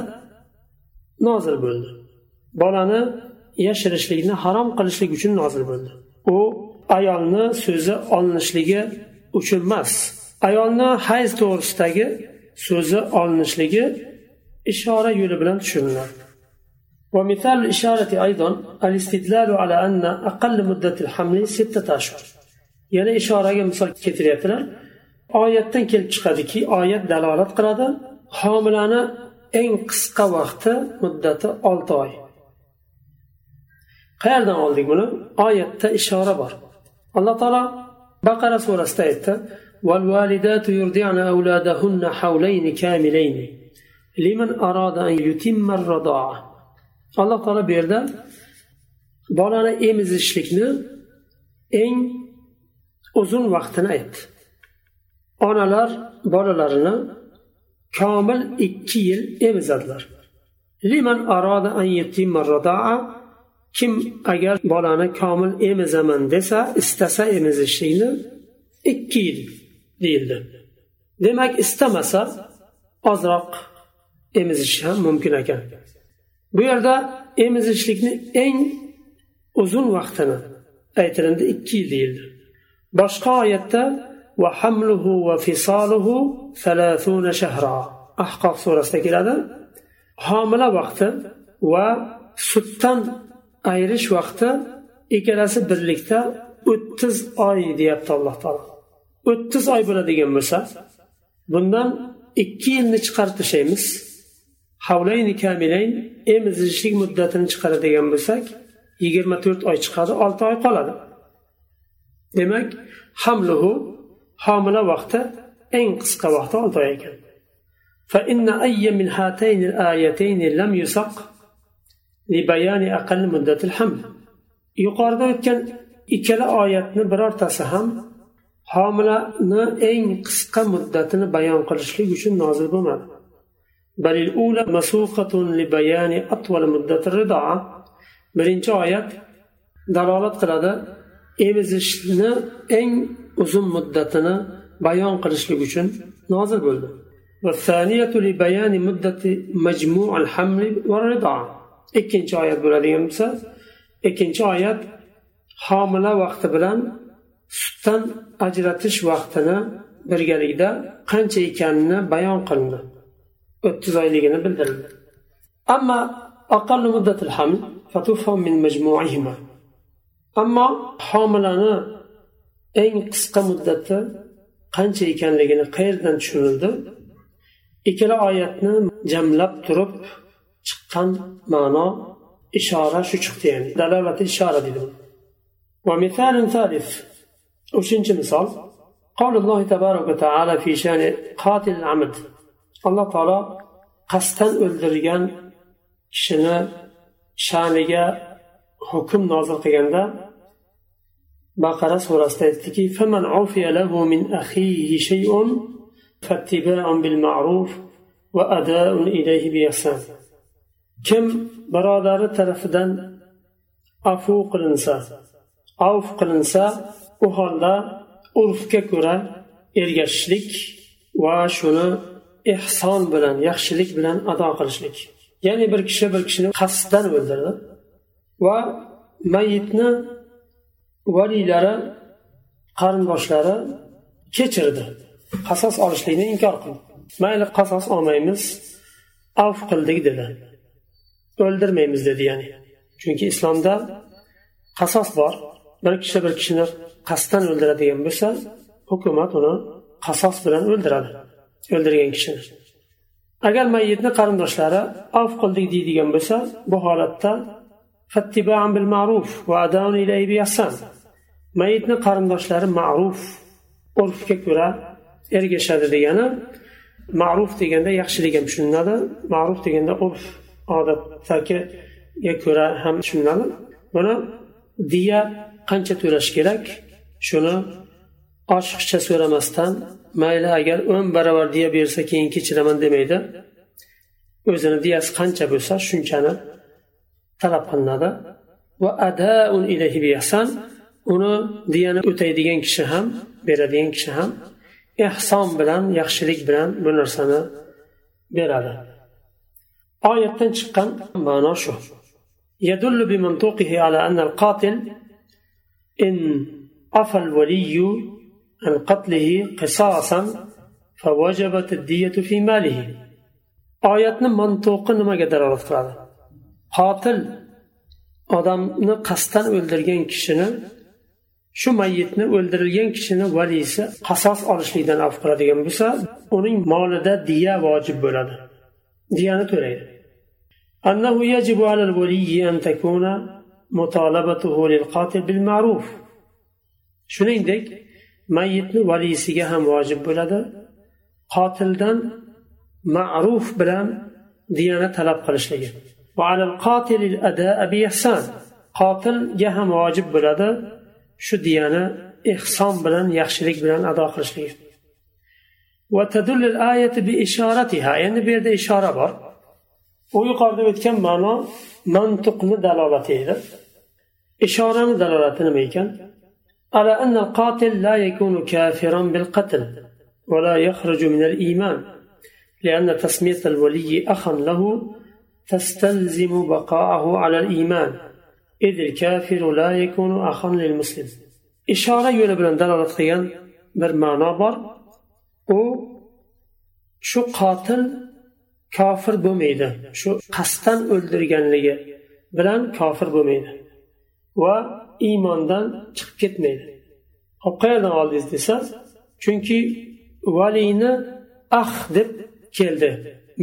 nozil 1.28 1.58
bo'ldi 1.66 1.90
bolani 2.62 3.02
yashirishlikni 3.68 4.36
harom 4.44 4.68
qilishlik 4.78 5.10
uchun 5.18 5.32
nozil 5.42 5.64
bo'ldi 5.70 5.92
u 6.36 6.38
ayolni 6.98 7.46
so'zi 7.66 7.96
olinishligi 8.18 8.82
uchun 9.40 9.62
emas 9.68 9.92
ayolni 10.50 10.90
hayz 11.08 11.32
to'g'risidagi 11.42 12.06
so'zi 12.68 13.00
olinishligi 13.20 13.86
ishora 14.74 15.12
yo'li 15.22 15.36
bilan 15.42 15.58
tushuriladi 15.64 16.16
ومثال 17.16 17.58
الإشارة 17.64 18.12
أيضا 18.28 18.50
الاستدلال 18.84 19.52
على 19.62 19.86
أن 19.86 20.06
أقل 20.06 20.58
مدة 20.70 20.96
الحمل 21.02 21.48
ستة 21.48 21.96
أشهر 21.96 22.20
يعني 22.92 23.18
إشارة 23.18 23.64
مثال 23.64 23.90
كثير 23.94 24.28
oyatdan 25.42 25.84
kelib 25.92 26.10
chiqadiki 26.14 26.60
oyat 26.80 27.04
dalolat 27.12 27.52
qiladi 27.58 27.88
homilani 28.40 29.02
eng 29.60 29.74
qisqa 29.90 30.26
vaqti 30.36 30.72
muddati 31.04 31.48
olti 31.70 31.94
oy 32.04 32.12
qayerdan 34.24 34.58
oldik 34.66 34.86
buni 34.92 35.06
oyatda 35.48 35.88
ishora 36.00 36.34
bor 36.42 36.52
alloh 37.18 37.36
taolo 37.42 37.64
baqara 38.28 38.58
surasida 38.66 39.04
aytdi 39.12 39.34
والوالدات 39.88 40.66
يرضعن 40.70 41.18
أولادهن 41.34 42.04
حولين 42.20 42.66
كاملين 42.82 43.38
لمن 44.24 44.50
أراد 44.70 44.98
أن 44.98 45.16
يتم 45.28 45.68
الرضاعة 45.80 46.38
alloh 47.18 47.40
taolo 47.46 47.68
bu 47.68 47.72
yerda 47.72 48.00
bolani 49.30 49.74
emizishlikni 49.90 50.68
eng 51.72 51.98
uzun 53.22 53.46
vaqtini 53.56 53.88
aytdi 53.96 54.18
Onalar 55.49 55.91
bolalarini 56.25 56.95
komil 57.99 58.41
ikki 58.67 58.99
yil 58.99 59.23
emizadilar. 59.49 60.03
Liman 60.85 61.19
aroda 61.37 61.71
an 62.93 63.23
kim 63.73 64.23
agar 64.25 64.57
bolani 64.65 65.09
komil 65.21 65.53
emizaman 65.71 66.31
desa 66.31 66.73
istasa 66.77 67.25
emizishlikni 67.27 68.11
ikki 68.85 69.19
yil 69.19 69.51
deyildi. 70.03 70.37
Demak 71.25 71.59
istamasa 71.59 72.23
ozroq 73.03 73.51
emizish 74.35 74.85
ham 74.85 74.99
mumkin 75.07 75.33
ekan. 75.33 75.61
Bu 76.53 76.63
yerda 76.63 76.95
emizishlikni 77.37 78.13
eng 78.35 78.59
uzun 79.55 79.93
vaqtini 79.93 80.39
aytilindi 80.97 81.45
ikki 81.45 81.77
yil 81.77 81.91
deyildi. 81.91 82.23
Boshqa 82.99 83.31
oyatda 83.41 84.12
وحمله 84.38 85.06
وفصاله 85.28 86.08
ثلاثون 86.64 87.26
شهرا 87.32 87.98
ahqof 88.26 88.56
surasida 88.66 89.00
keladi 89.06 89.34
homila 90.28 90.68
vaqti 90.80 91.08
va 91.72 91.88
sutdan 92.52 93.00
ayirish 93.72 94.08
vaqti 94.18 94.50
ikkalasi 95.18 95.60
birlikda 95.70 96.20
o'ttiz 96.72 97.16
oy 97.50 97.62
deyapti 97.80 98.12
alloh 98.18 98.36
taolo 98.44 98.64
o'ttiz 99.32 99.66
oy 99.76 99.82
bo'ladigan 99.90 100.32
bo'lsa 100.38 100.58
bundan 101.54 101.90
ikki 102.44 102.70
yilni 102.78 103.00
chiqarib 103.06 103.36
tashlaymiz 103.42 103.84
havlayni 104.88 105.34
kamilayn 105.44 105.92
emizishlik 106.36 106.94
muddatini 107.02 107.48
chiqaradigan 107.54 108.08
bo'lsak 108.14 108.44
yigirma 109.04 109.38
to'rt 109.44 109.62
oy 109.70 109.78
chiqadi 109.86 110.14
olti 110.26 110.44
oy 110.50 110.58
qoladi 110.66 110.94
demak 112.40 112.68
hamluhu 113.24 113.72
homila 114.46 114.82
vaqti 114.92 115.20
eng 115.80 115.92
qisqa 116.02 116.28
vaqti 116.38 116.56
olti 116.64 116.80
oy 116.86 116.92
ekan 116.98 117.16
فإن 118.14 118.50
أي 118.50 118.92
من 118.92 119.08
هاتين 119.18 119.64
الآيتين 119.70 120.42
لم 120.60 120.72
يسق 120.76 121.16
لبيان 122.30 122.84
أقل 123.00 123.22
مدة 123.34 123.60
الحمل 123.64 124.00
yuqorida 124.86 125.26
o'tgan 125.34 125.60
ikkala 126.16 126.48
oyatni 126.62 127.04
birortasi 127.12 127.64
ham 127.72 127.88
homilani 128.74 129.64
eng 129.92 130.06
qisqa 130.28 130.62
muddatini 130.74 131.26
bayon 131.36 131.62
qilishlik 131.70 132.10
uchun 132.16 132.34
nozil 132.44 132.68
bo'lmadi 132.74 133.06
birinchi 138.38 138.72
oyat 138.84 139.10
dalolat 139.96 140.36
qiladi 140.42 140.72
emizishni 141.48 142.32
eng 142.80 142.92
uzun 143.44 143.66
muddatini 143.76 144.36
bayon 144.88 145.16
qilishlik 145.24 145.60
uchun 145.68 145.88
nozil 146.34 146.60
bo'ldi 146.68 146.88
ikkinchi 152.00 152.34
oyat 152.44 152.60
bo'ladigan 152.66 153.04
bo'lsa 153.08 153.26
ikkinchi 154.10 154.42
oyat 154.54 154.80
homila 155.68 156.12
vaqti 156.24 156.48
bilan 156.56 156.78
sutdan 157.62 158.02
ajratish 158.48 158.98
vaqtini 159.10 159.58
birgalikda 160.12 160.70
qancha 161.12 161.40
ekanini 161.50 161.98
bayon 162.14 162.40
qilindi 162.50 162.80
o'ttiz 163.68 163.94
oyligini 164.04 164.40
bildirildi 164.46 164.88
ammo 165.76 166.00
أقل 166.58 166.84
مدة 166.96 167.20
الحمل 167.22 167.60
فتفهم 167.94 168.40
من 168.40 168.62
مجموعهما 168.62 169.34
ammo 170.42 170.68
homilani 171.08 171.74
eng 172.84 172.98
qisqa 173.14 173.42
muddati 173.50 173.98
qancha 174.76 175.04
ekanligini 175.14 175.66
qayerdan 175.78 176.16
tushunildi 176.22 176.70
ikkala 177.90 178.16
oyatni 178.30 178.74
jamlab 179.12 179.54
turib 179.66 179.94
chiqqan 180.68 181.10
ma'no 181.54 181.88
ishora 182.60 183.02
shu 183.10 183.18
chiqdi 183.26 183.46
ya'ni 183.54 183.70
dalalati 183.82 184.24
ishora 184.32 184.62
deydi 184.68 184.84
ومثال 185.88 186.36
ثالث 186.56 186.88
uchinchi 187.80 188.14
misol 188.20 188.48
قول 189.22 189.34
الله 189.38 189.60
تبارك 189.64 190.08
وتعالى 190.08 190.54
في 190.64 190.76
شان 190.76 191.02
قاتل 191.44 191.76
العمد 191.82 192.14
alloh 192.88 193.08
taolo 193.14 193.40
qasddan 194.12 194.54
o'ldirgan 194.66 195.24
kishini 196.16 196.58
sha'niga 197.48 198.06
hukm 198.90 199.22
nozil 199.34 199.58
qilganda 199.64 200.04
baqara 201.66 201.98
surasida 202.08 202.46
aytdiki 202.50 202.84
فمن 202.98 203.24
عفي 203.36 203.64
له 203.78 203.92
من 204.14 204.22
أخيه 204.42 204.90
شيء 205.10 205.32
فاتباع 206.26 206.86
بالمعروف 207.04 207.72
وأداء 208.36 208.94
إليه 209.18 209.46
بإحسان 209.54 210.00
kim 211.04 211.26
birodari 211.74 212.28
tarafidan 212.38 212.90
afu 214.14 214.36
qilinsa 214.52 214.94
avf 215.90 216.08
qilinsa 216.20 216.64
u 217.26 217.28
holda 217.38 217.74
urfga 218.42 218.82
ko'ra 218.92 219.16
ergashishlik 219.82 220.50
va 221.24 221.36
shuni 221.58 221.88
ehson 222.56 223.02
bilan 223.14 223.36
yaxshilik 223.50 223.90
bilan 223.98 224.18
ado 224.32 224.50
qilishlik 224.60 224.98
ya'ni 225.48 225.66
bir 225.74 225.82
kishi 225.90 226.06
bir 226.14 226.22
kishini 226.30 226.50
qasddan 226.62 227.06
o'ldirdi 227.18 227.52
Va 228.45 228.57
mayitni 229.35 229.89
valiylari 231.17 231.75
qarindoshlari 232.81 233.57
kechirdi. 234.37 234.85
Qasos 235.49 235.75
olishlikni 235.85 236.27
inkor 236.35 236.57
qildi. 236.63 236.81
Mayli 237.23 237.47
qasos 237.59 237.85
olmaymiz 237.95 238.43
avf 239.45 239.61
qildik 239.71 239.99
dedi. 240.09 240.27
O'ldirmaymiz 241.45 242.03
dedi 242.09 242.23
ya'ni. 242.31 242.49
Chunki 243.01 243.25
islomda 243.33 243.75
qasos 244.81 245.09
bor. 245.19 245.35
Bir 245.85 245.95
kishi 246.03 246.19
bir 246.25 246.33
kishini 246.39 246.65
qasddan 247.09 247.43
o'ldiradigan 247.51 248.01
bo'lsa 248.07 248.29
hukumat 248.91 249.31
uni 249.39 249.55
qasos 250.07 250.37
bilan 250.45 250.65
o'ldiradi 250.73 251.11
o'ldirgan 251.75 252.11
kishini. 252.17 252.43
Agar 253.49 253.67
mayitni 253.75 254.11
qarindoshlari 254.19 254.81
avf 255.21 255.33
qildik 255.43 255.67
deydigan 255.75 256.09
bo'lsa 256.15 256.37
bu 256.71 256.79
holatda 256.87 257.33
mayitni 261.61 261.97
qarindoshlari 262.07 262.69
ma'ruf 262.81 263.21
urfga 264.03 264.37
ko'ra 264.45 264.69
ergashadi 265.39 265.87
degani 265.95 266.27
ma'ruf 267.23 267.53
deganda 267.63 267.91
yaxshilik 268.03 268.35
ham 268.39 268.45
tushuniladi 268.49 268.95
ma'ruf 269.35 269.59
deganda 269.67 269.93
urf 270.07 270.23
odatdagiga 270.77 272.35
ko'ra 272.45 272.67
ham 272.85 272.97
tushuniladi 273.03 273.45
buni 273.95 274.15
diya 274.93 275.21
qancha 275.71 275.95
to'lash 276.03 276.31
kerak 276.37 276.63
shuni 277.29 277.55
oshiqcha 278.59 278.99
so'ramasdan 279.09 279.73
mayli 280.23 280.51
agar 280.59 280.79
o'n 280.95 281.07
barobar 281.17 281.47
diya 281.57 281.69
bersa 281.77 282.01
keyin 282.11 282.29
kechiraman 282.35 282.77
demaydi 282.85 283.17
o'zini 284.53 284.79
diyasi 284.87 285.11
qancha 285.19 285.45
bo'lsa 285.53 285.75
shunchani 285.89 286.33
talab 287.43 287.65
qilinadi 287.71 288.09
va 288.83 288.91
adaun 289.09 289.65
ilayhi 289.75 289.99
uni 291.13 291.35
diyani 291.73 292.01
o'taydigan 292.11 292.59
kishi 292.67 292.85
ham 292.93 293.07
beradigan 293.47 293.91
kishi 293.97 294.11
ham 294.19 294.31
ehson 295.07 295.49
bilan 295.59 295.83
yaxshilik 296.01 296.41
bilan 296.49 296.69
bu 296.85 296.91
narsani 297.01 297.41
beradi 298.37 298.73
oyatdan 300.11 300.51
chiqqan 300.59 300.89
ma'no 301.27 301.55
shu 301.65 301.75
يدل 302.71 302.99
بمنطوقه 303.11 303.71
على 303.85 303.99
أن 304.09 304.19
القاتل 304.27 304.77
إن 306.07 306.17
عفى 306.95 307.19
الولي 307.25 307.77
عن 308.65 308.75
قتله 308.91 309.29
قصاصا 309.61 310.21
فوجبت 311.01 311.69
الدية 311.79 312.17
في 312.29 312.37
ماله 312.49 312.79
oyatni 313.93 314.29
mantuqi 314.41 314.93
nimaga 315.01 315.27
dalolat 315.33 315.63
qiladi 315.69 315.93
qotil 316.78 317.18
odamni 318.38 318.96
qasddan 319.10 319.46
o'ldirgan 319.56 320.02
kishini 320.12 320.48
shu 321.62 321.70
mayitni 321.82 322.26
o'ldirilgan 322.36 322.90
kishini 322.96 323.26
valisi 323.38 323.82
qasos 324.08 324.40
olishlikdan 324.52 325.00
avf 325.06 325.18
qiladigan 325.24 325.60
bo'lsa 325.66 325.88
uning 326.38 326.58
molida 326.74 327.14
diya 327.30 327.56
vojib 327.66 327.98
bo'ladi 328.06 328.34
diyani 329.18 329.46
to'laydi 329.54 329.84
أنه 330.92 331.16
يجب 331.36 331.60
على 331.72 331.84
الولي 331.84 332.50
أن 332.50 332.60
تكون 332.68 333.06
مطالبته 333.80 334.56
للقاتل 334.72 335.22
بالمعروف 335.22 335.86
shuningdek 337.16 337.66
mayitni 338.38 338.82
valiysiga 338.88 339.46
ham 339.52 339.64
vojib 339.72 340.00
bo'ladi 340.08 340.40
qotildan 341.36 341.98
ma'ruf 342.96 343.46
bilan 343.60 343.88
diyani 344.58 344.90
talab 344.98 345.20
qilishligi 345.26 345.70
qotilga 348.80 349.50
ham 349.58 349.70
vojib 349.80 350.08
bo'ladi 350.16 350.48
shu 351.26 351.36
diyani 351.48 351.84
ehson 352.34 352.74
bilan 352.86 353.08
yaxshilik 353.20 353.58
bilan 353.64 353.82
ado 353.92 354.06
qilishligi 354.14 354.56
endi 358.06 358.20
bu 358.26 358.30
yerda 358.36 358.52
ishora 358.60 358.92
bor 359.00 359.12
u 360.18 360.20
yuqorida 360.30 360.64
o'tgan 360.72 360.98
ma'no 361.08 361.34
mantiqni 361.96 362.56
dalolati 362.66 363.14
edi 363.22 363.36
ishorani 364.48 364.94
dalolati 365.04 365.42
nima 365.48 365.62
ekan 365.70 365.88
على 366.78 366.94
أن 367.04 367.18
القاتل 367.18 367.82
لا 367.82 367.96
يكون 367.96 368.46
كافرا 368.46 369.02
بالقتل 369.02 369.64
ولا 370.28 370.56
يخرج 370.58 371.06
من 371.06 371.24
الإيمان 371.24 371.78
لأن 372.64 372.98
تسمية 372.98 373.42
الولي 373.46 374.06
أخا 374.08 374.32
له 374.32 374.62
تستلزم 375.48 376.48
بقاءه 376.48 377.18
على 377.18 377.40
الإيمان 377.40 378.00
إذ 378.62 378.80
الكافر 378.80 379.52
لا 379.52 379.72
يكون 379.72 380.28
أخا 380.28 380.50
للمسلم 380.50 381.08
إشارة 381.70 382.10
yo'li 382.12 382.36
bilan 382.40 382.56
dalolat 382.60 382.92
qilgan 382.98 383.24
bir 383.76 383.92
ma'no 384.04 384.32
bor 384.40 384.56
u 385.58 385.60
shu 387.10 387.22
qotil 387.40 387.82
kofir 388.78 389.16
bo'lmaydi 389.26 389.68
shu 390.00 390.10
qasddan 390.36 390.80
o'ldirganligi 390.94 391.76
bilan 392.38 392.62
kofir 392.78 393.10
bo'lmaydi 393.16 393.50
va 394.42 394.56
iymondan 395.08 395.66
chiqib 395.98 396.18
ketmaydi 396.22 396.66
hop 397.44 397.56
qayerdan 397.64 397.94
oldingiz 398.02 398.28
desa 398.34 398.56
chunki 399.24 399.60
valiyni 400.38 400.92
ah 401.62 401.74
deb 401.96 402.10
keldi 402.58 402.92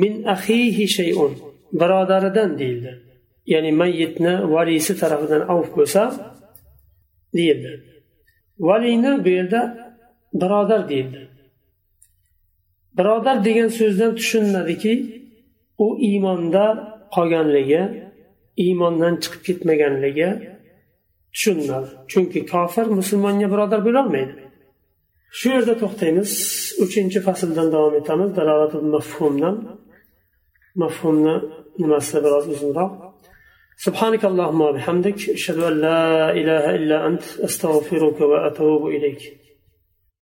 min 0.02 0.12
ahihi 0.34 0.84
shayun 0.96 1.32
birodaridan 1.73 2.60
deyildi. 2.60 3.03
Ya'ni 3.45 3.71
mayyitni 3.71 4.51
valiysi 4.53 4.99
tarafidan 4.99 5.41
avf 5.41 5.75
bo'lsa 5.77 6.01
deyildi. 7.34 7.84
Valiyni 8.60 9.25
bu 9.25 9.29
yerda 9.29 9.62
birodar 10.34 10.89
deyildi. 10.89 11.29
Birodar 12.97 13.45
degan 13.45 13.67
so'zdan 13.67 14.15
tushuniladiki 14.15 14.93
u 15.77 15.99
iymonda 15.99 16.65
qolganligi 17.15 17.82
iymondan 18.58 19.15
chiqib 19.23 19.41
ketmaganligi 19.47 20.29
tushuniladi 21.34 21.89
chunki 22.12 22.39
kofir 22.45 22.86
musulmonga 22.99 23.47
birodar 23.53 23.82
bo'lolmaydi 23.88 24.49
shu 25.38 25.49
yerda 25.49 25.73
to'xtaymiz. 25.82 26.32
Uchinchi 26.86 27.19
fasldan 27.27 27.67
davom 27.75 27.95
etamiz. 28.01 28.29
Dalolatul 28.38 28.88
mafhumdan. 28.95 29.55
Nimasi 31.81 32.17
biroz 32.23 32.45
uzunroq 32.53 32.93
سبحانك 33.87 34.25
اللهم 34.25 34.61
وبحمدك 34.61 35.29
أشهد 35.29 35.59
أن 35.69 35.75
لا 35.81 36.31
إله 36.31 36.75
إلا 36.75 37.07
أنت 37.07 37.23
أستغفرك 37.47 38.21
وأتوب 38.21 38.87
إليك. 38.87 39.38